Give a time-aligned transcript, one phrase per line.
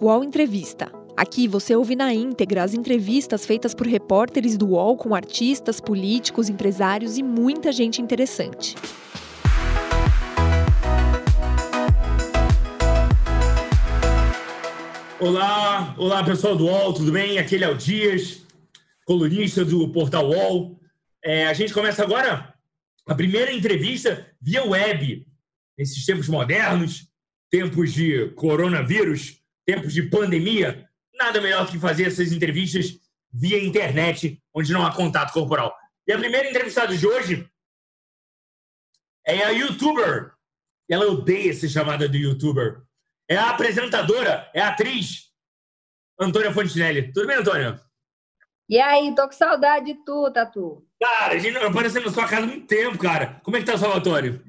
[0.00, 0.92] UOL Entrevista.
[1.16, 6.48] Aqui você ouve na íntegra as entrevistas feitas por repórteres do UOL com artistas, políticos,
[6.48, 8.76] empresários e muita gente interessante.
[15.18, 17.40] Olá, olá pessoal do UOL, tudo bem?
[17.40, 18.46] Aquele é o Dias,
[19.04, 20.78] colunista do portal UOL.
[21.24, 22.54] É, a gente começa agora
[23.04, 25.26] a primeira entrevista via web,
[25.76, 27.08] nesses tempos modernos,
[27.50, 29.37] tempos de coronavírus,
[29.68, 30.88] tempos de pandemia.
[31.14, 32.98] Nada melhor do que fazer essas entrevistas
[33.30, 35.76] via internet, onde não há contato corporal.
[36.06, 37.46] E a primeira entrevistada de hoje
[39.26, 40.32] é a youtuber.
[40.88, 42.82] Ela odeia ser chamada de youtuber
[43.28, 45.28] é a apresentadora, é a atriz
[46.18, 47.12] Antônia Fontinelli.
[47.12, 47.80] Tudo bem, Antônia?
[48.68, 50.84] E aí, tô com saudade de tu, Tatu.
[51.00, 53.40] Cara, a gente não apareceu na sua casa há muito tempo, cara.
[53.42, 54.42] Como é que tá o Salvatore?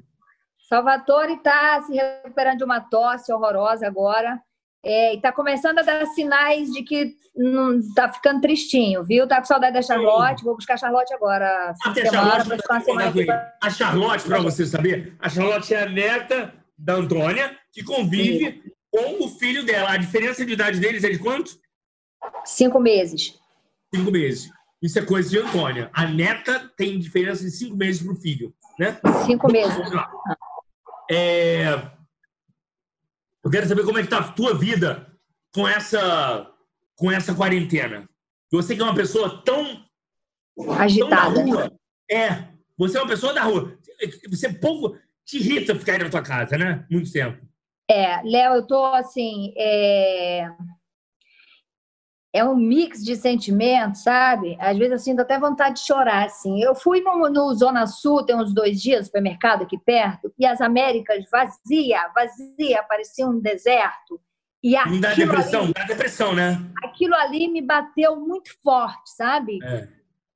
[0.68, 4.40] Salvatore tá se recuperando de uma tosse horrorosa agora.
[4.82, 9.28] É, e tá começando a dar sinais de que não tá ficando tristinho, viu?
[9.28, 10.42] Tá com saudade da Charlotte.
[10.42, 11.74] Vou buscar a Charlotte agora.
[11.84, 16.94] Até semana, Charlotte, semana a Charlotte, para você saber, a Charlotte é a neta da
[16.94, 18.72] Antônia, que convive Sim.
[18.90, 19.90] com o filho dela.
[19.90, 21.58] A diferença de idade deles é de quanto?
[22.44, 23.38] Cinco meses.
[23.94, 24.50] Cinco meses.
[24.82, 25.90] Isso é coisa de Antônia.
[25.92, 28.98] A neta tem diferença de cinco meses para o filho, né?
[29.26, 29.76] Cinco meses.
[31.10, 31.99] É...
[33.50, 35.12] Eu quero saber como é que tá a tua vida
[35.52, 36.48] com essa,
[36.94, 38.08] com essa quarentena.
[38.48, 39.84] Você que é uma pessoa tão...
[40.78, 41.34] Agitada.
[41.34, 41.72] Tão rua.
[42.08, 42.44] É.
[42.78, 43.76] Você é uma pessoa da rua.
[44.28, 46.86] Você é pouco te irrita ficar aí na tua casa, né?
[46.88, 47.44] Muito tempo.
[47.90, 49.52] É, Léo, eu tô assim.
[49.58, 50.48] É...
[52.32, 54.56] é um mix de sentimentos, sabe?
[54.60, 56.62] Às vezes eu sinto até vontade de chorar, assim.
[56.62, 60.46] Eu fui no, no Zona Sul, tem uns dois dias, no supermercado aqui perto, e
[60.46, 64.20] as Américas vazia, vazia, parecia um deserto.
[64.62, 66.60] E Não dá depressão, ali, dá depressão, né?
[66.84, 69.58] Aquilo ali me bateu muito forte, sabe?
[69.64, 69.88] É.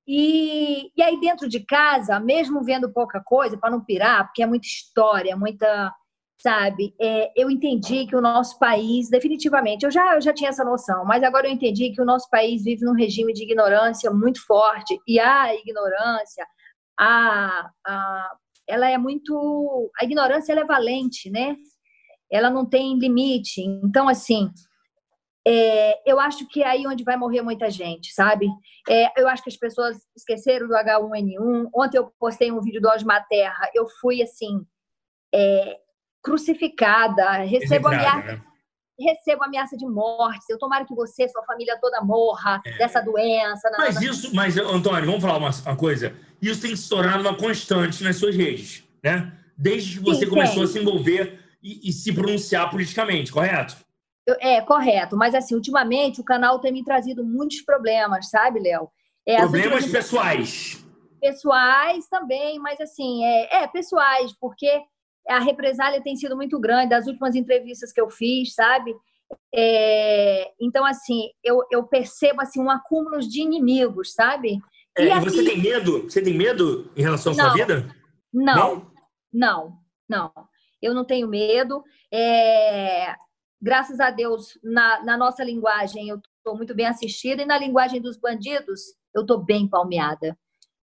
[0.07, 4.47] E, e aí, dentro de casa, mesmo vendo pouca coisa, para não pirar, porque é
[4.47, 5.95] muita história, muita.
[6.37, 10.65] Sabe, é, eu entendi que o nosso país, definitivamente, eu já, eu já tinha essa
[10.65, 14.45] noção, mas agora eu entendi que o nosso país vive num regime de ignorância muito
[14.45, 16.45] forte, e a ignorância,
[16.99, 18.37] a, a,
[18.67, 19.91] ela é muito.
[20.01, 21.57] A ignorância ela é valente, né?
[22.31, 23.63] Ela não tem limite.
[23.63, 24.51] Então, assim,
[25.47, 28.49] é, eu acho que é aí onde vai morrer muita gente, sabe?
[28.89, 31.69] É, eu acho que as pessoas esqueceram do H1N1.
[31.75, 33.71] Ontem eu postei um vídeo do Osma Terra.
[33.75, 34.65] Eu fui, assim,
[35.35, 35.79] é,
[36.25, 37.45] crucificada.
[37.45, 38.43] Recebo ameaça, né?
[38.99, 40.45] recebo ameaça de morte.
[40.49, 42.79] Eu tomara que você, sua família toda morra é.
[42.79, 43.71] dessa doença.
[43.77, 46.15] Mas isso, mas, Antônio, vamos falar uma, uma, coisa.
[46.41, 49.33] Isso tem se tornado uma constante nas suas redes, né?
[49.57, 53.77] Desde que você Sim, começou a se envolver e, e se pronunciar politicamente, correto?
[54.41, 55.17] É, correto.
[55.17, 58.89] Mas, assim, ultimamente o canal tem me trazido muitos problemas, sabe, Léo?
[59.27, 60.85] É, problemas pessoais.
[61.21, 64.83] Pessoais também, mas, assim, é, é, pessoais, porque
[65.29, 68.95] a represália tem sido muito grande, das últimas entrevistas que eu fiz, sabe?
[69.55, 74.59] É, então, assim, eu, eu percebo, assim, um acúmulo de inimigos, sabe?
[74.97, 75.31] É, e, aqui...
[75.31, 76.03] você tem medo?
[76.05, 77.97] Você tem medo em relação à não, sua vida?
[78.33, 78.93] Não, não,
[79.33, 80.33] não, não.
[80.83, 81.83] Eu não tenho medo.
[82.13, 83.15] É,
[83.61, 88.01] graças a Deus, na, na nossa linguagem, eu estou muito bem assistida, e na linguagem
[88.01, 88.83] dos bandidos,
[89.15, 90.37] eu estou bem palmeada.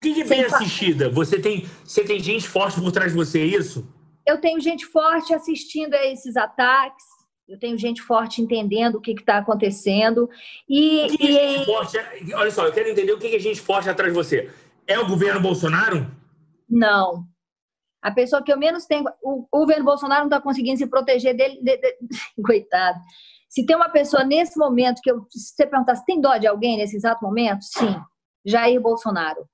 [0.02, 1.08] O que, é bem assistida?
[1.08, 3.88] Você tem, você tem gente forte por trás de você, é isso?
[4.26, 7.04] Eu tenho gente forte assistindo a esses ataques,
[7.48, 10.28] eu tenho gente forte entendendo o que está acontecendo.
[10.68, 11.38] E, o que, e...
[11.38, 11.98] é gente forte?
[12.34, 14.50] Olha só, eu quero entender o que, é gente forte atrás de você.
[14.86, 16.10] É o governo Bolsonaro?
[16.68, 17.26] Não,
[18.04, 19.04] a pessoa que eu menos tenho.
[19.22, 21.58] O, o governo Bolsonaro não está conseguindo se proteger dele.
[21.62, 21.96] De, de,
[22.44, 22.98] coitado.
[23.48, 25.26] Se tem uma pessoa nesse momento que eu.
[25.30, 27.96] Se você perguntar se tem dó de alguém nesse exato momento, sim.
[28.44, 29.48] Jair Bolsonaro.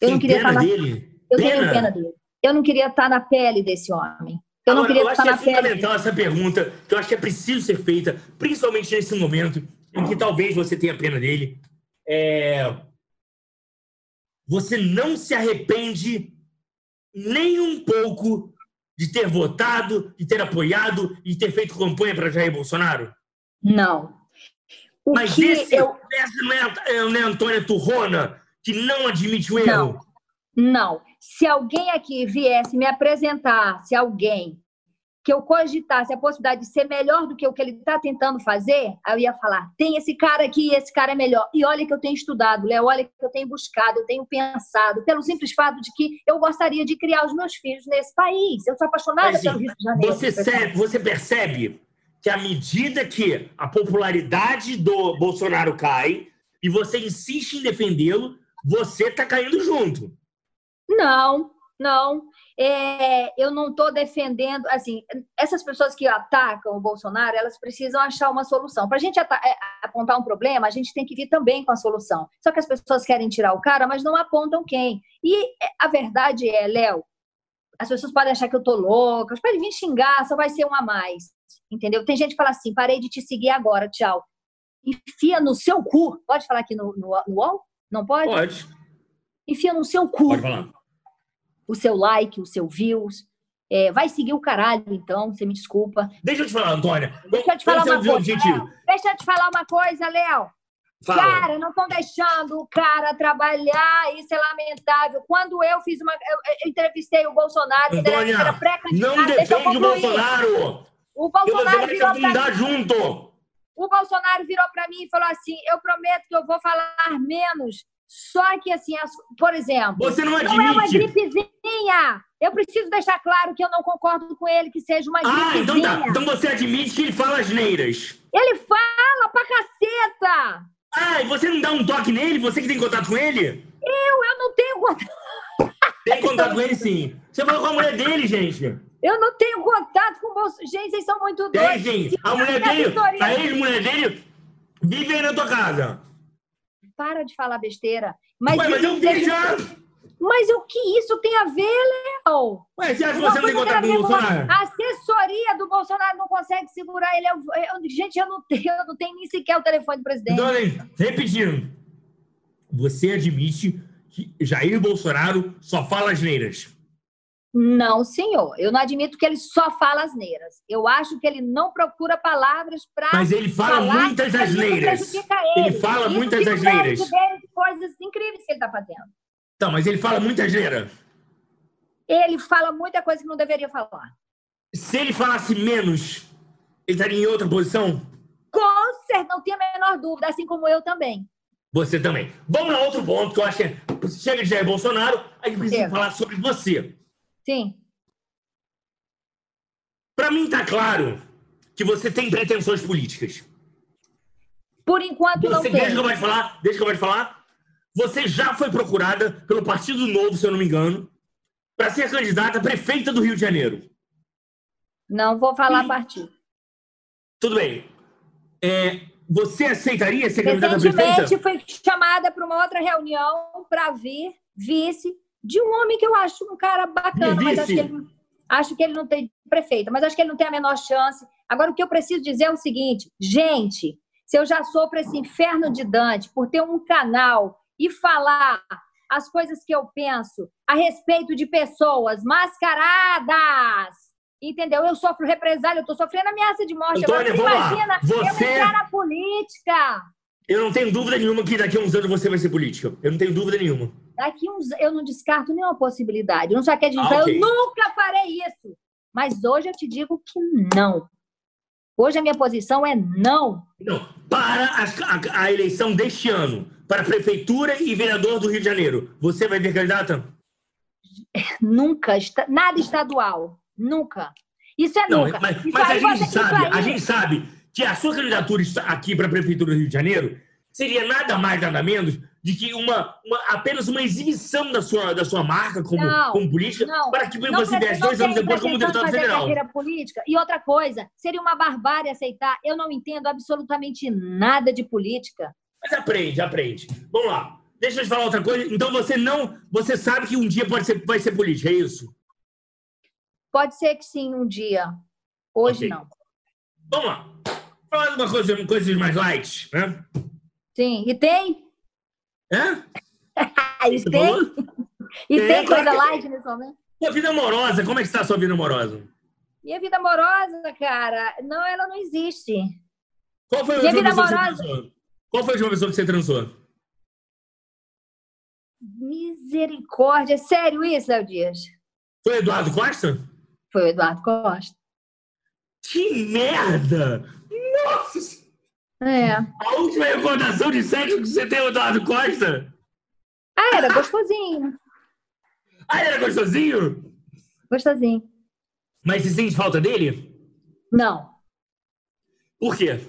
[0.00, 1.20] Eu não queria estar na, dele?
[1.30, 1.50] Eu pena.
[1.50, 2.14] tenho pena dele.
[2.42, 4.40] Eu não queria estar na pele desse homem.
[4.66, 5.50] Eu não queria eu estar na pele.
[5.50, 9.66] É fundamental essa pergunta, que eu acho que é preciso ser feita, principalmente nesse momento
[9.94, 11.60] em que talvez você tenha pena dele.
[12.08, 12.74] É...
[14.46, 16.32] Você não se arrepende
[17.14, 18.52] nem um pouco
[18.98, 23.12] de ter votado, de ter apoiado e ter feito campanha para Jair Bolsonaro?
[23.62, 24.14] Não.
[25.04, 25.96] O Mas esse, eu...
[26.12, 30.00] esse não, é, não é Antônia Turrona, que não admite o erro?
[30.56, 30.72] Não.
[30.72, 31.11] Não.
[31.24, 34.58] Se alguém aqui viesse me apresentar, se alguém
[35.24, 38.40] que eu cogitasse a possibilidade de ser melhor do que o que ele está tentando
[38.40, 41.48] fazer, aí eu ia falar: tem esse cara aqui, esse cara é melhor.
[41.54, 45.04] E olha que eu tenho estudado, Léo, olha que eu tenho buscado, eu tenho pensado,
[45.04, 48.66] pelo simples fato de que eu gostaria de criar os meus filhos nesse país.
[48.66, 50.12] Eu sou apaixonada Mas, pelo Rio de Janeiro.
[50.12, 51.80] Você, você percebe
[52.20, 56.26] que à medida que a popularidade do Bolsonaro cai
[56.60, 60.20] e você insiste em defendê-lo, você está caindo junto.
[60.96, 62.22] Não, não.
[62.58, 64.66] É, eu não estou defendendo.
[64.68, 65.02] Assim,
[65.38, 68.88] essas pessoas que atacam o Bolsonaro, elas precisam achar uma solução.
[68.88, 69.26] Para a gente é,
[69.82, 72.28] apontar um problema, a gente tem que vir também com a solução.
[72.42, 75.00] Só que as pessoas querem tirar o cara, mas não apontam quem.
[75.22, 77.04] E é, a verdade é, Léo,
[77.78, 80.74] as pessoas podem achar que eu estou louca, podem vir xingar, só vai ser um
[80.74, 81.32] a mais.
[81.70, 82.04] Entendeu?
[82.04, 84.22] Tem gente que fala assim: parei de te seguir agora, tchau.
[84.84, 86.22] Enfia no seu cu.
[86.26, 87.60] Pode falar aqui no, no, no UOL?
[87.90, 88.28] Não pode?
[88.28, 88.68] Pode.
[89.48, 90.28] Enfia no seu cu.
[90.28, 90.81] Pode falar.
[91.66, 93.24] O seu like, o seu views.
[93.70, 96.08] É, vai seguir o caralho, então, você me desculpa.
[96.22, 97.12] Deixa eu te falar, Antônia.
[97.30, 98.32] Deixa eu te falar uma coisa.
[98.34, 100.50] Léo, deixa eu te falar uma coisa, Léo.
[101.04, 101.22] Fala.
[101.22, 105.22] Cara, não estão deixando o cara trabalhar, isso é lamentável.
[105.26, 106.12] Quando eu fiz uma.
[106.12, 109.16] Eu, entrevistei o Bolsonaro, Antônia, era pré-candidato.
[109.16, 110.86] Não defende o Bolsonaro!
[111.14, 113.32] O Bolsonaro virou pra mim, junto.
[113.74, 117.84] O Bolsonaro virou para mim e falou assim: eu prometo que eu vou falar menos.
[118.08, 119.96] Só que, assim, as, por exemplo.
[119.98, 120.56] Você não admite.
[120.56, 122.22] Não é uma gripezinha.
[122.40, 125.52] Eu preciso deixar claro que eu não concordo com ele que seja uma gripezinha.
[125.52, 126.02] Ah, então tá.
[126.08, 128.18] Então você admite que ele fala asneiras.
[128.32, 130.66] Ele fala pra caceta.
[130.94, 132.38] Ah, e você não dá um toque nele?
[132.38, 133.64] Você que tem contato com ele?
[133.82, 135.10] Eu, eu não tenho contato.
[136.04, 137.16] Tem contato com ele, sim.
[137.32, 138.78] Você falou com a mulher dele, gente.
[139.02, 140.66] Eu não tenho contato com o Bolsonaro.
[140.70, 141.82] Gente, vocês são muito doidos.
[141.82, 142.16] Tem, sim.
[142.22, 144.24] A mulher dele, a ex-mulher dele,
[144.82, 146.00] vive aí na tua casa.
[146.96, 148.14] Para de falar besteira.
[148.40, 149.56] Mas, Ué, mas eu vi já.
[150.20, 151.62] Mas o que isso tem a ver,
[152.26, 152.60] Léo?
[152.78, 154.50] Ué, você acha que você não tem contato com o Bolsonaro?
[154.50, 157.26] A assessoria do Bolsonaro não consegue segurar ele.
[157.26, 160.34] Eu, eu, gente, eu não, tenho, eu não tenho nem sequer o telefone do presidente.
[160.34, 161.70] Então, repetindo.
[162.74, 163.78] Você admite
[164.08, 166.74] que Jair Bolsonaro só fala asneiras?
[167.54, 168.54] Não, senhor.
[168.58, 170.62] Eu não admito que ele só fala asneiras.
[170.68, 173.10] Eu acho que ele não procura palavras para.
[173.12, 175.14] Mas ele fala muitas asneiras.
[175.14, 175.24] Ele.
[175.56, 175.72] ele.
[175.78, 177.00] fala Isso muitas asneiras.
[177.52, 179.12] coisas incríveis que ele está fazendo.
[179.56, 180.90] Então, mas ele fala muita asneira.
[182.08, 184.12] Ele fala muita coisa que não deveria falar.
[184.74, 186.26] Se ele falasse menos,
[186.86, 188.00] ele estaria em outra posição?
[188.50, 191.28] Com certeza, não tenho a menor dúvida, assim como eu também.
[191.72, 192.32] Você também.
[192.48, 193.76] Vamos a outro ponto que eu acho que é,
[194.08, 196.96] chega de Jair Bolsonaro, a gente precisa falar sobre você.
[197.44, 197.78] Sim.
[200.16, 201.20] Para mim está claro
[201.74, 203.44] que você tem pretensões políticas.
[204.84, 205.72] Por enquanto você, não tem.
[205.72, 207.44] Deixa que eu vou te falar, deixa que eu te falar.
[207.94, 211.10] Você já foi procurada pelo Partido Novo, se eu não me engano,
[211.76, 213.90] para ser candidata a prefeita do Rio de Janeiro.
[215.08, 215.88] Não vou falar e...
[215.88, 216.32] partido.
[217.38, 217.84] Tudo bem.
[218.62, 221.22] É, você aceitaria ser candidata a prefeita?
[221.22, 225.12] Recentemente fui chamada para uma outra reunião para vir vice
[225.42, 228.06] de um homem que eu acho um cara bacana, mas acho que, ele,
[228.48, 231.26] acho que ele não tem prefeita, mas acho que ele não tem a menor chance.
[231.48, 235.16] Agora, o que eu preciso dizer é o seguinte, gente, se eu já sofro esse
[235.16, 238.62] inferno de Dante por ter um canal e falar
[239.10, 243.94] as coisas que eu penso a respeito de pessoas mascaradas,
[244.40, 244.86] entendeu?
[244.86, 247.04] Eu sofro represália, eu estou sofrendo ameaça de morte.
[247.04, 248.44] Antônia, Agora, imagina você...
[248.44, 250.02] eu entrar na política.
[250.48, 252.92] Eu não tenho dúvida nenhuma que daqui a uns anos você vai ser política.
[253.02, 253.92] Eu não tenho dúvida nenhuma.
[254.16, 256.54] Daqui uns eu não descarto nenhuma possibilidade.
[256.54, 257.36] Não só quer dizer, ah, okay.
[257.36, 258.76] eu nunca farei isso.
[259.12, 260.40] Mas hoje eu te digo que
[260.74, 261.08] não.
[261.96, 263.62] Hoje a minha posição é não.
[263.80, 264.08] Não.
[264.28, 268.64] Para a, a, a eleição deste ano, para a prefeitura e vereador do Rio de
[268.64, 270.24] Janeiro, você vai ver candidata?
[271.60, 272.14] Nunca.
[272.48, 273.60] Nada estadual.
[273.76, 274.32] Nunca.
[274.76, 275.38] Isso é não, nunca.
[275.38, 279.30] Mas, mas a gente sabe, a gente sabe que a sua candidatura aqui para a
[279.30, 280.38] Prefeitura do Rio de Janeiro
[280.72, 285.24] seria nada mais, nada menos de que uma, uma apenas uma exibição da sua, da
[285.24, 288.76] sua marca como, não, como política não, para que você viesse dois anos depois como
[288.76, 289.46] deputado federal.
[289.72, 290.22] política.
[290.26, 292.58] E outra coisa, seria uma barbárie aceitar.
[292.64, 295.54] Eu não entendo absolutamente nada de política.
[295.80, 296.88] Mas aprende, aprende.
[297.12, 297.60] Vamos lá.
[297.80, 298.74] Deixa eu te falar outra coisa.
[298.74, 302.12] Então você não, você sabe que um dia pode ser, vai ser política, é isso?
[303.52, 304.92] Pode ser que sim, um dia.
[305.54, 305.88] Hoje okay.
[305.90, 306.08] não.
[306.90, 307.28] Vamos lá.
[307.88, 310.04] Falar de uma coisa, coisas mais light, né?
[310.74, 311.04] Sim.
[311.06, 311.71] E tem?
[312.52, 312.84] Hã?
[313.90, 314.54] e tem?
[315.28, 316.76] E tem, tem coisa light nesse momento?
[317.02, 319.02] Sua vida amorosa, como é que está a sua vida amorosa?
[319.64, 322.54] Minha vida amorosa, cara, não, ela não existe.
[323.48, 324.92] Qual foi a Minha vida amorosa...
[325.30, 326.50] Qual foi a última pessoa que você transou?
[328.80, 331.58] Misericórdia, sério isso, Léo Dias?
[332.22, 333.18] Foi Eduardo Costa?
[333.72, 334.76] Foi o Eduardo Costa.
[335.90, 337.24] Que merda!
[339.04, 339.32] É.
[339.34, 342.72] A última recordação de sexo que você tem, Eduardo Costa?
[343.58, 344.78] Ah, era gostosinho.
[345.88, 347.12] ah, era gostosinho?
[347.68, 348.22] Gostosinho.
[349.04, 350.32] Mas você sente falta dele?
[350.92, 351.34] Não.
[352.60, 353.00] Por quê?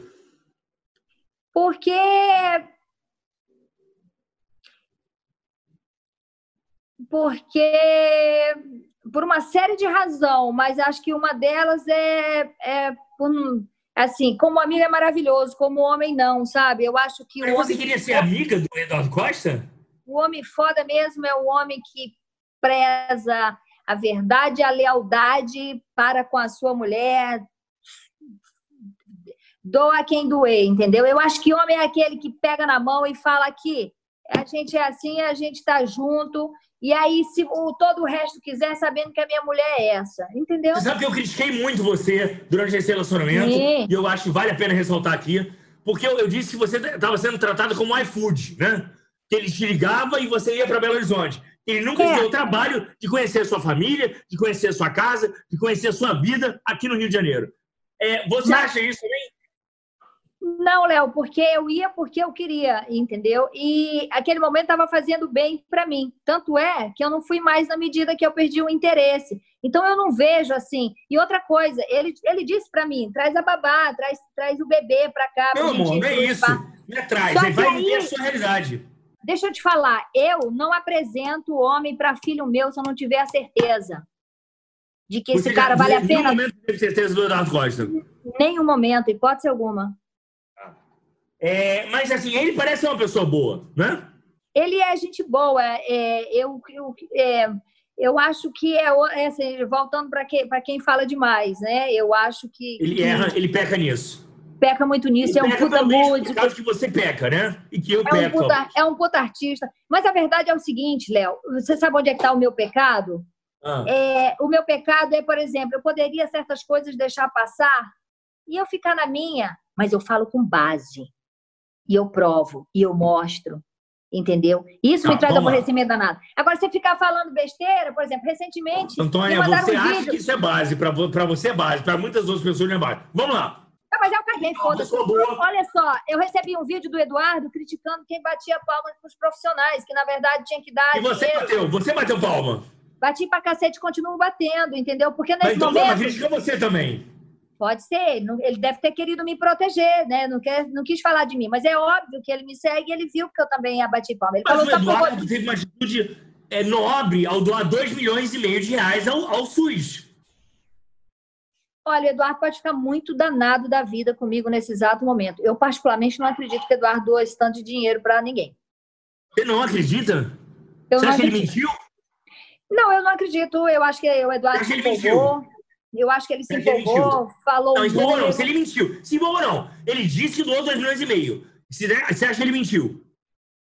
[1.54, 1.92] Porque
[7.08, 7.72] porque
[9.12, 13.30] por uma série de razão, mas acho que uma delas é, é por,
[13.96, 16.84] assim, como amigo é maravilhoso, como homem não, sabe?
[16.84, 19.70] Eu acho que mas o você queria ser amiga do Eduardo Costa?
[20.06, 22.14] O homem foda mesmo é o homem que
[22.60, 27.42] preza a verdade e a lealdade para com a sua mulher.
[29.64, 31.06] Doa quem doer, entendeu?
[31.06, 33.94] Eu acho que homem é aquele que pega na mão e fala aqui,
[34.30, 36.52] a gente é assim, a gente está junto
[36.84, 40.28] e aí, se o, todo o resto quiser, sabendo que a minha mulher é essa,
[40.36, 40.76] entendeu?
[40.76, 43.88] Você sabe que eu critiquei muito você durante esse relacionamento, Sim.
[43.90, 45.50] e eu acho que vale a pena ressaltar aqui,
[45.86, 48.90] porque eu, eu disse que você estava sendo tratado como iFood, né?
[49.30, 51.42] Que ele te ligava e você ia para Belo Horizonte.
[51.66, 52.16] Ele nunca é.
[52.18, 55.88] deu o trabalho de conhecer a sua família, de conhecer a sua casa, de conhecer
[55.88, 57.50] a sua vida aqui no Rio de Janeiro.
[58.02, 58.66] É, você Mas...
[58.66, 59.33] acha isso também?
[60.64, 63.50] Não, Léo, porque eu ia porque eu queria, entendeu?
[63.54, 66.14] E aquele momento estava fazendo bem para mim.
[66.24, 69.42] Tanto é que eu não fui mais na medida que eu perdi o interesse.
[69.62, 70.94] Então eu não vejo assim.
[71.12, 75.10] E outra coisa, ele, ele disse para mim: traz a babá, traz, traz o bebê
[75.14, 75.52] para cá.
[75.54, 76.46] Meu amor, não é isso.
[76.88, 78.88] Não é traz, ele vai viver a sua realidade.
[79.22, 83.20] Deixa eu te falar, eu não apresento homem para filho meu se eu não tiver
[83.20, 84.06] a certeza
[85.10, 86.08] de que Você esse cara vale a pena.
[86.08, 87.90] Nenhum momento teve certeza do Eduardo Costa.
[88.40, 89.94] Nenhum momento, hipótese alguma.
[91.44, 94.08] É, mas assim, ele parece uma pessoa boa, né?
[94.56, 95.62] Ele é gente boa.
[95.62, 97.50] É, eu, eu, é,
[97.98, 101.92] eu acho que é, é assim, voltando para que, quem fala demais, né?
[101.92, 102.78] Eu acho que.
[102.80, 104.26] Ele que, erra, ele peca nisso.
[104.58, 106.34] Peca muito nisso, é um puta músico.
[106.34, 107.62] Por que você peca, né?
[107.70, 108.38] E que eu é peco.
[108.38, 109.70] Um puta, é um puta artista.
[109.90, 111.36] Mas a verdade é o seguinte, Léo.
[111.56, 113.22] Você sabe onde é que está o meu pecado?
[113.62, 113.84] Ah.
[113.86, 117.92] É, o meu pecado é, por exemplo, eu poderia certas coisas deixar passar
[118.48, 121.12] e eu ficar na minha, mas eu falo com base
[121.88, 123.62] e eu provo, e eu mostro,
[124.12, 124.64] entendeu?
[124.84, 126.20] Isso me traz aborrecimento danado.
[126.36, 129.02] Agora, você ficar falando besteira, por exemplo, recentemente.
[129.02, 130.12] Antônia, você um acha vídeo...
[130.12, 130.92] que isso é base, para
[131.26, 133.02] você é base, para muitas outras pessoas não é base.
[133.14, 133.60] Vamos lá.
[133.92, 134.96] Não, mas eu caguei, foda-se.
[134.96, 139.84] Olha só, eu recebi um vídeo do Eduardo criticando quem batia palma para os profissionais,
[139.86, 140.96] que na verdade tinha que dar.
[140.96, 141.42] E você dinheiro.
[141.42, 141.70] bateu?
[141.70, 142.64] Você bateu palma?
[143.00, 145.12] Bati pra cacete e continuo batendo, entendeu?
[145.12, 145.88] Porque nesse mas então, momento.
[145.88, 147.13] Mas critica você também.
[147.58, 150.28] Pode ser, ele deve ter querido me proteger, né?
[150.28, 152.94] Não, quer, não quis falar de mim, mas é óbvio que ele me segue e
[152.94, 154.38] ele viu que eu também ia bater palma.
[154.38, 155.28] Ele mas falou, o Eduardo vou...
[155.28, 156.18] teve uma atitude
[156.50, 160.10] é, nobre ao doar 2 milhões e meio de reais ao, ao SUS.
[161.86, 165.42] Olha, o Eduardo pode ficar muito danado da vida comigo nesse exato momento.
[165.42, 168.56] Eu, particularmente, não acredito que o Eduardo doa esse tanto de dinheiro para ninguém.
[169.34, 170.38] Você não acredita?
[170.90, 171.52] Eu Você não acha acredito.
[171.52, 171.70] que ele mentiu?
[172.72, 173.68] Não, eu não acredito.
[173.68, 175.46] Eu acho que o Eduardo que ele mentiu?
[175.94, 177.76] Eu acho que ele se empolgou, falou...
[177.76, 178.32] Não, empolgou não.
[178.32, 179.00] Se ele mentiu.
[179.04, 179.70] Se empolgou não.
[179.86, 181.46] Ele disse que doou 2 milhões e meio.
[181.70, 183.04] Você acha que ele mentiu?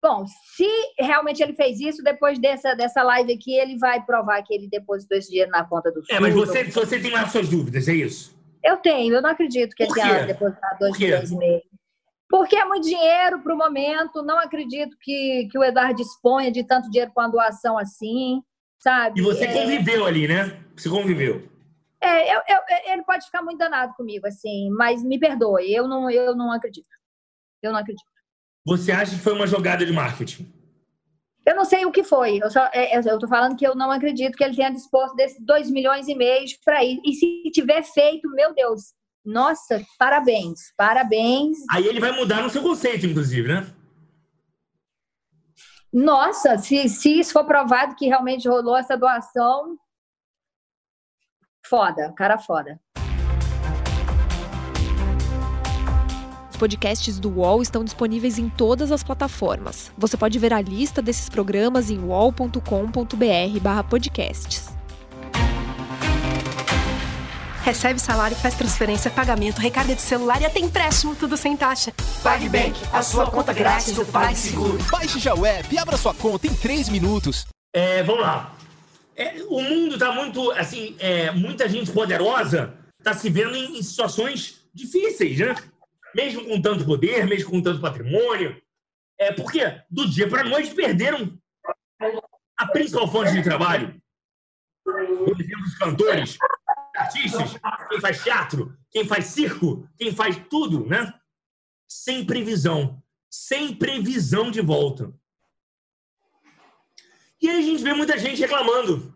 [0.02, 0.68] Bom, se
[0.98, 5.18] realmente ele fez isso, depois dessa, dessa live aqui, ele vai provar que ele depositou
[5.18, 6.10] esse dinheiro na conta do SUS.
[6.10, 8.38] É, mas você, você tem lá suas dúvidas, é isso?
[8.64, 11.62] Eu tenho, eu não acredito que ele tenha depositado 2 milhões e meio.
[12.30, 16.64] Porque é muito dinheiro para o momento, não acredito que, que o Eduardo disponha de
[16.64, 18.42] tanto dinheiro com a doação assim,
[18.78, 19.20] sabe?
[19.20, 19.54] E você é...
[19.54, 20.60] conviveu ali, né?
[20.78, 21.50] Você conviveu.
[22.10, 26.10] É, eu, eu, ele pode ficar muito danado comigo, assim, mas me perdoe, eu não,
[26.10, 26.90] eu não acredito.
[27.62, 28.04] Eu não acredito.
[28.66, 30.52] Você acha que foi uma jogada de marketing?
[31.46, 32.38] Eu não sei o que foi.
[32.42, 35.44] Eu, só, é, eu tô falando que eu não acredito que ele tenha disposto desses
[35.44, 37.00] 2 milhões e meio para ir.
[37.06, 38.94] E se tiver feito, meu Deus,
[39.26, 41.58] nossa, parabéns, parabéns.
[41.72, 43.68] Aí ele vai mudar no seu conceito, inclusive, né?
[45.92, 49.76] Nossa, se, se isso for provado que realmente rolou essa doação,
[51.70, 52.80] Foda, cara foda.
[56.50, 59.92] Os podcasts do UOL estão disponíveis em todas as plataformas.
[59.96, 64.70] Você pode ver a lista desses programas em uol.com.br/podcasts.
[67.64, 71.94] Recebe salário, faz transferência, pagamento, recarga de celular e até empréstimo, tudo sem taxa.
[72.24, 74.80] PagBank, a sua conta grátis do PagSeguro.
[74.90, 77.46] Baixe já o app e abra sua conta em 3 minutos.
[77.76, 78.56] É, vamos lá.
[79.20, 83.84] É, o mundo está muito, assim, é, muita gente poderosa está se vendo em, em,
[83.84, 85.56] situações difíceis, né?
[86.16, 88.62] Mesmo com tanto poder, mesmo com tanto patrimônio.
[89.20, 89.60] É, porque
[89.90, 91.38] do dia para noite perderam
[92.58, 94.02] a principal fonte de trabalho.
[94.86, 96.38] Por exemplo, os cantores,
[96.96, 97.60] artistas,
[97.90, 101.14] quem faz teatro, quem faz circo, quem faz tudo, né?
[101.90, 103.04] Sem previsão.
[103.30, 105.14] Sem previsão de volta.
[107.42, 109.14] E aí a gente vê muita gente reclamando.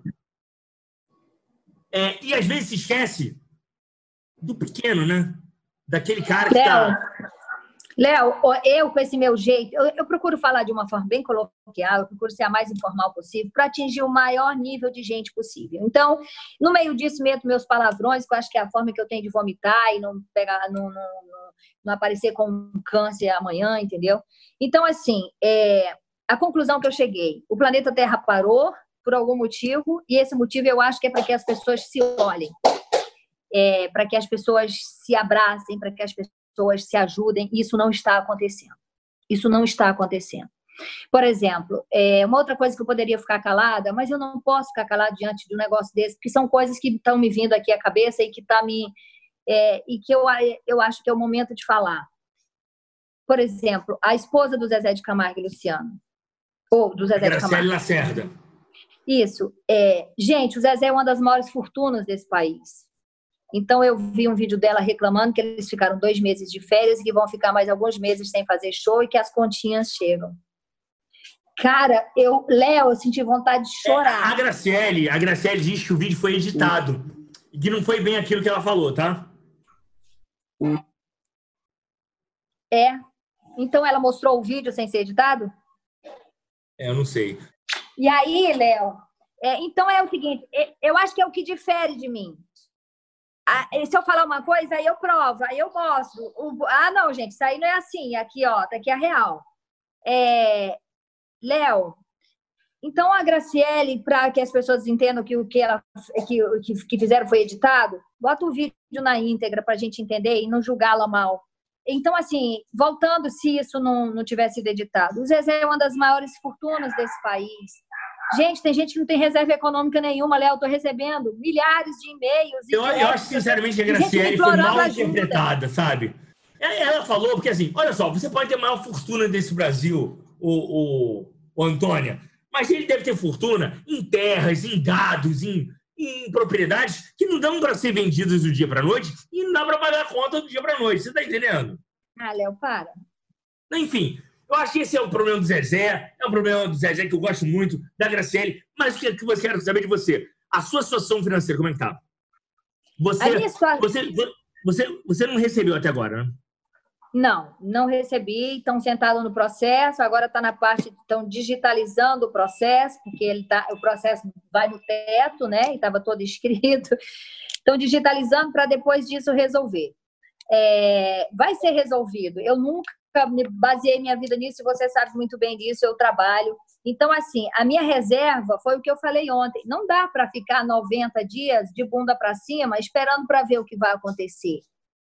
[1.92, 3.40] É, e às vezes se esquece
[4.42, 5.34] do pequeno, né?
[5.88, 7.00] daquele cara que está
[7.96, 8.34] Léo,
[8.66, 12.08] eu com esse meu jeito, eu, eu, procuro falar de uma forma bem coloquial, eu
[12.08, 15.80] procuro ser a mais informal possível para atingir o maior nível de gente possível.
[15.86, 16.20] Então,
[16.60, 19.08] no meio disso, meto meus palavrões, que eu acho que é a forma que eu
[19.08, 21.10] tenho de vomitar e não pegar, não, não,
[21.86, 24.20] não, aparecer com câncer amanhã, entendeu?
[24.60, 25.96] Então, assim, é,
[26.28, 30.68] a conclusão que eu cheguei: o planeta Terra parou por algum motivo, e esse motivo
[30.68, 32.50] eu acho que é para que as pessoas se olhem.
[33.54, 37.50] É, para que as pessoas se abracem, para que as pessoas se ajudem.
[37.54, 38.74] Isso não está acontecendo.
[39.30, 40.50] Isso não está acontecendo.
[41.12, 44.70] Por exemplo, é, uma outra coisa que eu poderia ficar calada, mas eu não posso
[44.70, 47.72] ficar calada diante de um negócio desse, porque são coisas que estão me vindo aqui
[47.72, 48.88] à cabeça e que tá me
[49.48, 50.24] é, e que eu,
[50.66, 52.08] eu acho que é o momento de falar.
[53.28, 56.00] Por exemplo, a esposa do Zezé de Camargo e Luciano,
[56.74, 57.68] ou do Zezé Camargo.
[57.68, 58.30] Lacerda.
[59.08, 59.54] Isso.
[59.70, 62.88] É, gente, o Zezé é uma das maiores fortunas desse país.
[63.54, 67.04] Então, eu vi um vídeo dela reclamando que eles ficaram dois meses de férias e
[67.04, 70.34] que vão ficar mais alguns meses sem fazer show e que as continhas chegam.
[71.60, 74.32] Cara, eu, Léo, eu senti vontade de chorar.
[74.32, 77.06] É, a Graciele, a Graciele diz que o vídeo foi editado
[77.52, 79.30] e que não foi bem aquilo que ela falou, tá?
[82.74, 82.94] É.
[83.60, 85.54] Então ela mostrou o vídeo sem ser editado?
[86.80, 87.40] É, eu não sei.
[87.98, 88.98] E aí, Léo,
[89.44, 92.38] é, então é o seguinte, é, eu acho que é o que difere de mim
[93.86, 96.34] se eu falar uma coisa, aí eu provo, aí eu mostro.
[96.38, 98.16] O, ah, não, gente, isso aí não é assim.
[98.16, 99.44] Aqui, ó, tá aqui a real.
[100.06, 100.78] É,
[101.42, 101.96] Léo,
[102.82, 105.84] então a Graciele, para que as pessoas entendam que o que, ela,
[106.28, 110.42] que, que, que fizeram foi editado, bota o vídeo na íntegra para a gente entender
[110.42, 111.44] e não julgá-la mal.
[111.88, 115.94] Então, assim, voltando, se isso não, não tivesse sido editado, o Zezé é uma das
[115.96, 117.50] maiores fortunas desse país.
[118.38, 120.54] Gente, tem gente que não tem reserva econômica nenhuma, Léo.
[120.54, 122.66] Estou recebendo milhares de e-mails.
[122.70, 126.16] Eu, eu acho, sinceramente, que a Graciele foi mal interpretada, sabe?
[126.60, 131.22] Ela falou, porque assim, olha só, você pode ter a maior fortuna desse Brasil, o,
[131.22, 135.68] o, o Antônia, mas ele deve ter fortuna em terras, em dados, em,
[135.98, 139.66] em propriedades que não dão para ser vendidas do dia para noite e não dá
[139.66, 141.04] para pagar a conta do dia para noite.
[141.04, 141.80] Você está entendendo?
[142.20, 142.90] Ah, Léo, para.
[143.74, 147.08] Enfim, eu acho que esse é o problema do Zezé, é um problema do Zezé
[147.08, 148.62] que eu gosto muito, da Graciele.
[148.78, 150.28] Mas o que, que você quer saber de você?
[150.52, 152.00] A sua situação financeira, como é que tá?
[153.00, 153.78] Você, sua...
[153.78, 154.12] você,
[154.64, 156.32] você, você não recebeu até agora, né?
[157.14, 158.58] Não, não recebi.
[158.58, 160.02] Estão sentados no processo.
[160.02, 164.80] Agora está na parte, estão digitalizando o processo, porque ele tá, o processo vai no
[164.80, 165.72] teto, né?
[165.72, 166.98] E estava todo escrito.
[167.56, 169.94] Estão digitalizando para depois disso resolver.
[170.52, 172.40] É, vai ser resolvido.
[172.40, 172.92] Eu nunca
[173.30, 176.58] me baseei minha vida nisso, você sabe muito bem disso, eu trabalho.
[176.84, 179.62] Então, assim, a minha reserva foi o que eu falei ontem.
[179.66, 183.78] Não dá para ficar 90 dias de bunda para cima esperando para ver o que
[183.78, 184.60] vai acontecer.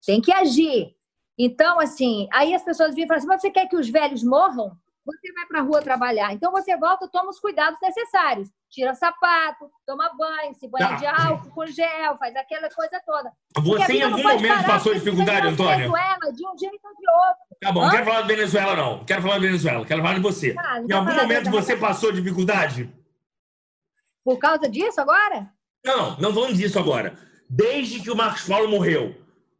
[0.05, 0.96] Tem que agir.
[1.37, 4.23] Então, assim, aí as pessoas vêm e falam assim: mas você quer que os velhos
[4.23, 4.75] morram?
[5.05, 6.33] Você vai para a rua trabalhar.
[6.33, 10.95] Então, você volta, toma os cuidados necessários tira sapato, toma banho, se banha tá.
[10.95, 13.31] de álcool com gel, faz aquela coisa toda.
[13.57, 15.77] Você em algum momento passou dificuldade, Antônia?
[15.77, 17.57] Venezuela, de um jeito ou de outro.
[17.61, 19.05] Tá bom, não quero falar de Venezuela, não.
[19.05, 20.55] Quero falar de Venezuela, quero falar de você.
[20.57, 22.93] Ah, em algum momento você passou dificuldade?
[24.23, 25.49] Por causa disso agora?
[25.85, 27.17] Não, não vamos disso agora.
[27.49, 29.15] Desde que o Marcos Paulo morreu.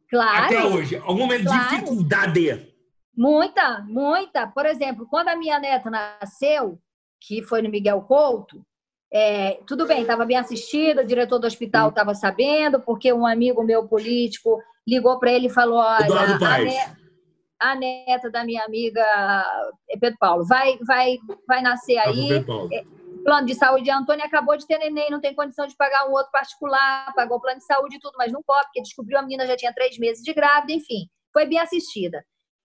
[0.08, 0.44] Claro.
[0.44, 0.96] Até hoje.
[0.96, 1.68] Algum momento de claro.
[1.68, 2.74] dificuldade?
[3.16, 4.46] Muita, muita.
[4.46, 6.78] Por exemplo, quando a minha neta nasceu,
[7.20, 8.64] que foi no Miguel Couto,
[9.12, 13.64] é, tudo bem, estava bem assistido, o diretor do hospital estava sabendo, porque um amigo
[13.64, 16.78] meu político ligou para ele e falou: Olha, a, ne
[17.58, 19.02] a, neta da minha amiga
[19.90, 22.44] é Pedro Paulo vai, vai, vai nascer tá aí.
[23.24, 26.12] Plano de saúde, a Antônia acabou de ter neném, não tem condição de pagar um
[26.12, 29.22] outro particular, pagou o plano de saúde e tudo, mas não pode, porque descobriu a
[29.22, 32.24] menina já tinha três meses de grávida, enfim, foi bem assistida.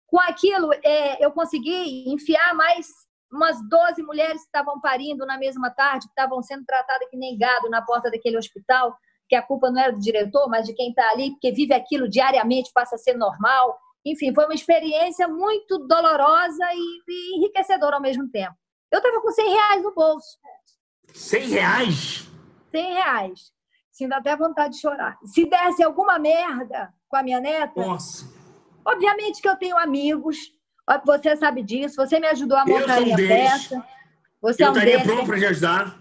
[0.06, 2.86] Com aquilo, é, eu consegui enfiar mais
[3.32, 7.38] umas 12 mulheres que estavam parindo na mesma tarde, que estavam sendo tratadas que nem
[7.38, 8.94] gado na porta daquele hospital,
[9.26, 12.08] que a culpa não era do diretor, mas de quem está ali, porque vive aquilo
[12.08, 13.78] diariamente, passa a ser normal.
[14.04, 18.54] Enfim, foi uma experiência muito dolorosa e enriquecedora ao mesmo tempo.
[18.92, 20.38] Eu estava com 100 reais no bolso.
[21.14, 22.28] 100 reais?
[22.70, 23.40] 100 reais.
[23.90, 25.18] Sinto até vontade de chorar.
[25.24, 28.26] Se desse alguma merda com a minha neta, Nossa.
[28.84, 30.36] obviamente que eu tenho amigos,
[31.06, 33.84] você sabe disso, você me ajudou a montar a minha peça.
[34.42, 35.98] Você eu é um estaria pronto para te ajudar.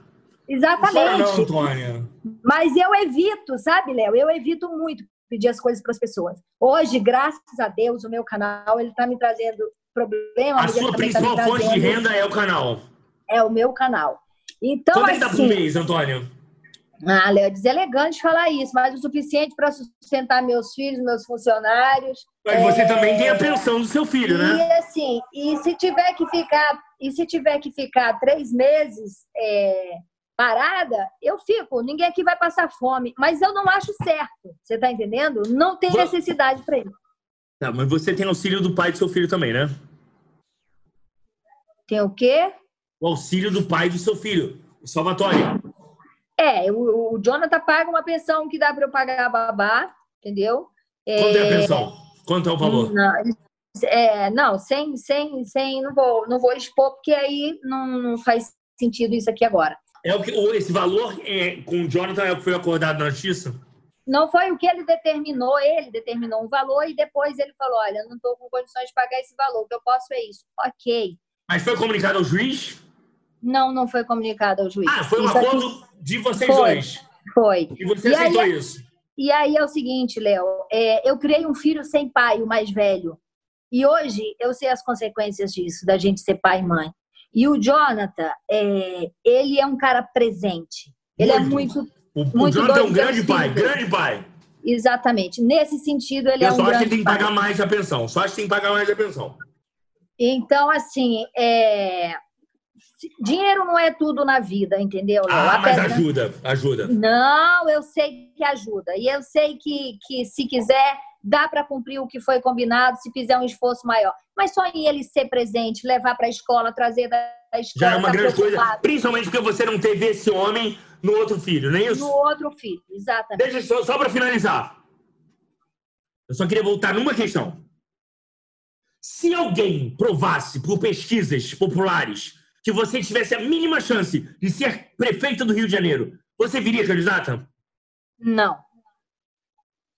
[0.47, 1.19] Exatamente.
[1.19, 2.10] Não, Antônia.
[2.43, 4.15] Mas eu evito, sabe, Léo?
[4.15, 6.41] Eu evito muito pedir as coisas para as pessoas.
[6.60, 10.62] Hoje, graças a Deus, o meu canal ele está me trazendo problema.
[10.62, 12.80] A sua tá principal tá fonte de renda é o canal.
[13.30, 14.19] É o meu canal.
[14.62, 16.30] Então, Quanto assim, é dá por mês, Antônio?
[17.08, 22.19] Ah, Léo, é deselegante falar isso, mas o suficiente para sustentar meus filhos, meus funcionários.
[22.45, 22.63] Mas é...
[22.63, 24.56] você também tem a pensão do seu filho, né?
[24.56, 29.93] E assim, e se tiver que ficar, e se tiver que ficar três meses é,
[30.38, 31.82] parada, eu fico.
[31.82, 34.56] Ninguém aqui vai passar fome, mas eu não acho certo.
[34.63, 35.41] Você está entendendo?
[35.49, 37.01] Não tem necessidade para isso.
[37.62, 39.69] Tá, mas você tem auxílio do pai do seu filho também, né?
[41.88, 42.52] Tem o quê?
[43.00, 45.38] O auxílio do pai do seu filho, o Salvatore.
[46.39, 50.69] É, o, o Jonathan paga uma pensão que dá para eu pagar a babá, entendeu?
[51.06, 51.93] Quanto é, a pensão?
[52.26, 52.91] Quanto é o valor?
[52.91, 53.13] Não,
[53.84, 58.54] é, não sem, sem, sem, não vou, não vou expor, porque aí não, não faz
[58.80, 59.78] sentido isso aqui agora.
[60.04, 63.12] É o que, esse valor é, com o Jonathan é o que foi acordado na
[63.12, 63.54] justiça?
[64.06, 68.04] Não foi o que ele determinou, ele determinou um valor e depois ele falou: olha,
[68.06, 70.44] não estou com condições de pagar esse valor, o que eu posso é isso.
[70.66, 71.18] Ok.
[71.50, 72.82] Mas foi comunicado ao juiz?
[73.42, 74.90] Não, não foi comunicado ao juiz.
[74.90, 76.04] Ah, foi um isso acordo aqui...
[76.04, 77.06] de vocês foi, dois.
[77.34, 77.70] Foi.
[77.78, 78.92] E você e aceitou aí, isso?
[79.18, 82.72] E aí é o seguinte, Léo, é, eu criei um filho sem pai, o mais
[82.72, 83.20] velho.
[83.72, 86.92] E hoje eu sei as consequências disso, da gente ser pai e mãe.
[87.34, 90.94] E o Jonathan, é, ele é um cara presente.
[91.18, 91.80] Ele muito.
[91.80, 92.01] é muito.
[92.13, 94.26] O, o Jonathan é um grande pai, grande pai.
[94.63, 95.41] Exatamente.
[95.41, 97.17] Nesse sentido, ele é um só grande acho que tem que pai.
[97.17, 98.08] pagar mais a pensão.
[98.08, 99.36] Só acho que tem que pagar mais a pensão.
[100.19, 102.15] Então, assim, é...
[103.24, 105.24] dinheiro não é tudo na vida, entendeu?
[105.26, 105.36] Léo?
[105.36, 106.88] Ah, mas ajuda, ajuda.
[106.88, 108.91] Não, eu sei que ajuda.
[108.97, 113.12] E eu sei que, que se quiser, dá para cumprir o que foi combinado, se
[113.12, 114.13] fizer um esforço maior.
[114.38, 117.17] Mas só em ele ser presente, levar para a escola, trazer da
[117.56, 117.89] escola.
[117.89, 118.67] Já é uma tá grande preocupado.
[118.67, 118.80] coisa.
[118.82, 122.02] Principalmente porque você não teve esse homem no outro filho, não é isso?
[122.02, 123.52] No outro filho, exatamente.
[123.52, 124.84] Deixa só, só para finalizar.
[126.30, 127.66] Eu só queria voltar numa questão.
[129.02, 135.44] Se alguém provasse por pesquisas populares que você tivesse a mínima chance de ser prefeita
[135.44, 137.50] do Rio de Janeiro, você viria candidata?
[138.20, 138.58] Não.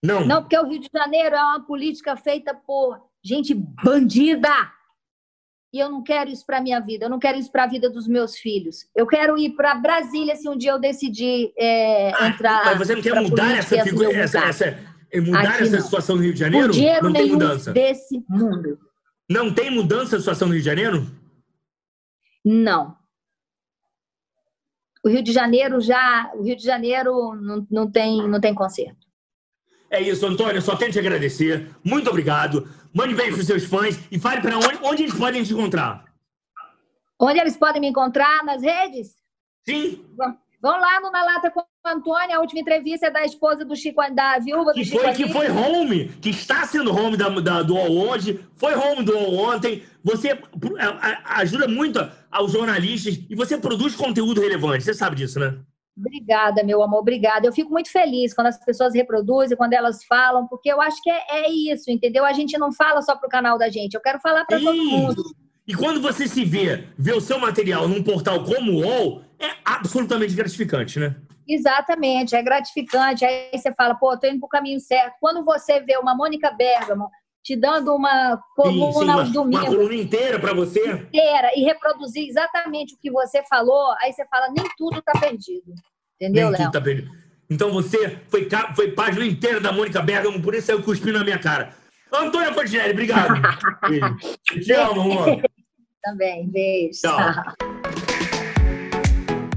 [0.02, 0.26] Não?
[0.26, 4.50] Não, porque o Rio de Janeiro é uma política feita por gente bandida.
[5.74, 7.90] E eu não quero isso para minha vida, eu não quero isso para a vida
[7.90, 8.86] dos meus filhos.
[8.96, 12.66] Eu quero ir para Brasília se um dia eu decidir é, ah, entrar.
[12.66, 14.78] Mas você não quer mudar essa, figura, essa, essa,
[15.16, 15.82] mudar Aqui essa não.
[15.82, 16.68] situação no Rio de Janeiro?
[16.68, 17.74] Por dinheiro não tem mudança.
[17.74, 18.80] desse mundo.
[19.28, 21.08] Não tem mudança da situação no Rio de Janeiro?
[22.46, 22.96] Não.
[25.04, 29.08] O Rio de Janeiro já, o Rio de Janeiro não, não tem, não tem conserto.
[29.94, 30.60] É isso, Antônio.
[30.60, 31.70] Só tenho te agradecer.
[31.84, 32.68] Muito obrigado.
[32.92, 36.04] Mande beijo para os seus fãs e fale para onde, onde eles podem te encontrar.
[37.22, 38.44] Onde eles podem me encontrar?
[38.44, 39.12] Nas redes?
[39.64, 40.04] Sim.
[40.60, 43.76] Vão lá no Na Lata com a Antônia, a última entrevista é da esposa do
[43.76, 47.30] Chico, da viúva do que Chico foi, Que foi home, que está sendo home da,
[47.30, 49.84] da, do UOL hoje, foi home do UOL ontem.
[50.04, 50.30] Você
[51.26, 52.00] ajuda muito
[52.32, 55.60] aos jornalistas e você produz conteúdo relevante, você sabe disso, né?
[55.96, 57.46] Obrigada, meu amor, obrigada.
[57.46, 61.10] Eu fico muito feliz quando as pessoas reproduzem, quando elas falam, porque eu acho que
[61.10, 62.26] é, é isso, entendeu?
[62.26, 64.76] A gente não fala só para o canal da gente, eu quero falar para todo
[64.76, 65.24] mundo.
[65.68, 69.52] E quando você se vê, vê o seu material num portal como o UOL, é
[69.64, 71.16] absolutamente gratificante, né?
[71.48, 73.24] Exatamente, é gratificante.
[73.24, 75.16] Aí você fala, pô, tô indo pro caminho certo.
[75.20, 77.10] Quando você vê uma Mônica Bergamo
[77.44, 79.68] te dando uma coluna sim, sim, uma, aos domingos.
[79.68, 80.80] Uma coluna inteira para você?
[80.80, 85.74] Inteira, e reproduzir exatamente o que você falou, aí você fala, nem tudo tá perdido.
[86.16, 86.62] Entendeu, Nem Léo?
[86.62, 87.12] tudo tá perdido.
[87.50, 91.38] Então você foi, foi página inteira da Mônica Bergamo, por isso eu cuspindo na minha
[91.38, 91.74] cara.
[92.12, 93.34] Antônia Fontinelli, obrigado.
[94.64, 95.42] Te amo, amor.
[96.02, 97.02] Também, beijo.
[97.02, 97.20] Tchau.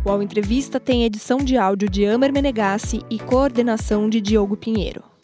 [0.04, 5.15] O Ao Entrevista tem edição de áudio de Amer Menegassi e coordenação de Diogo Pinheiro.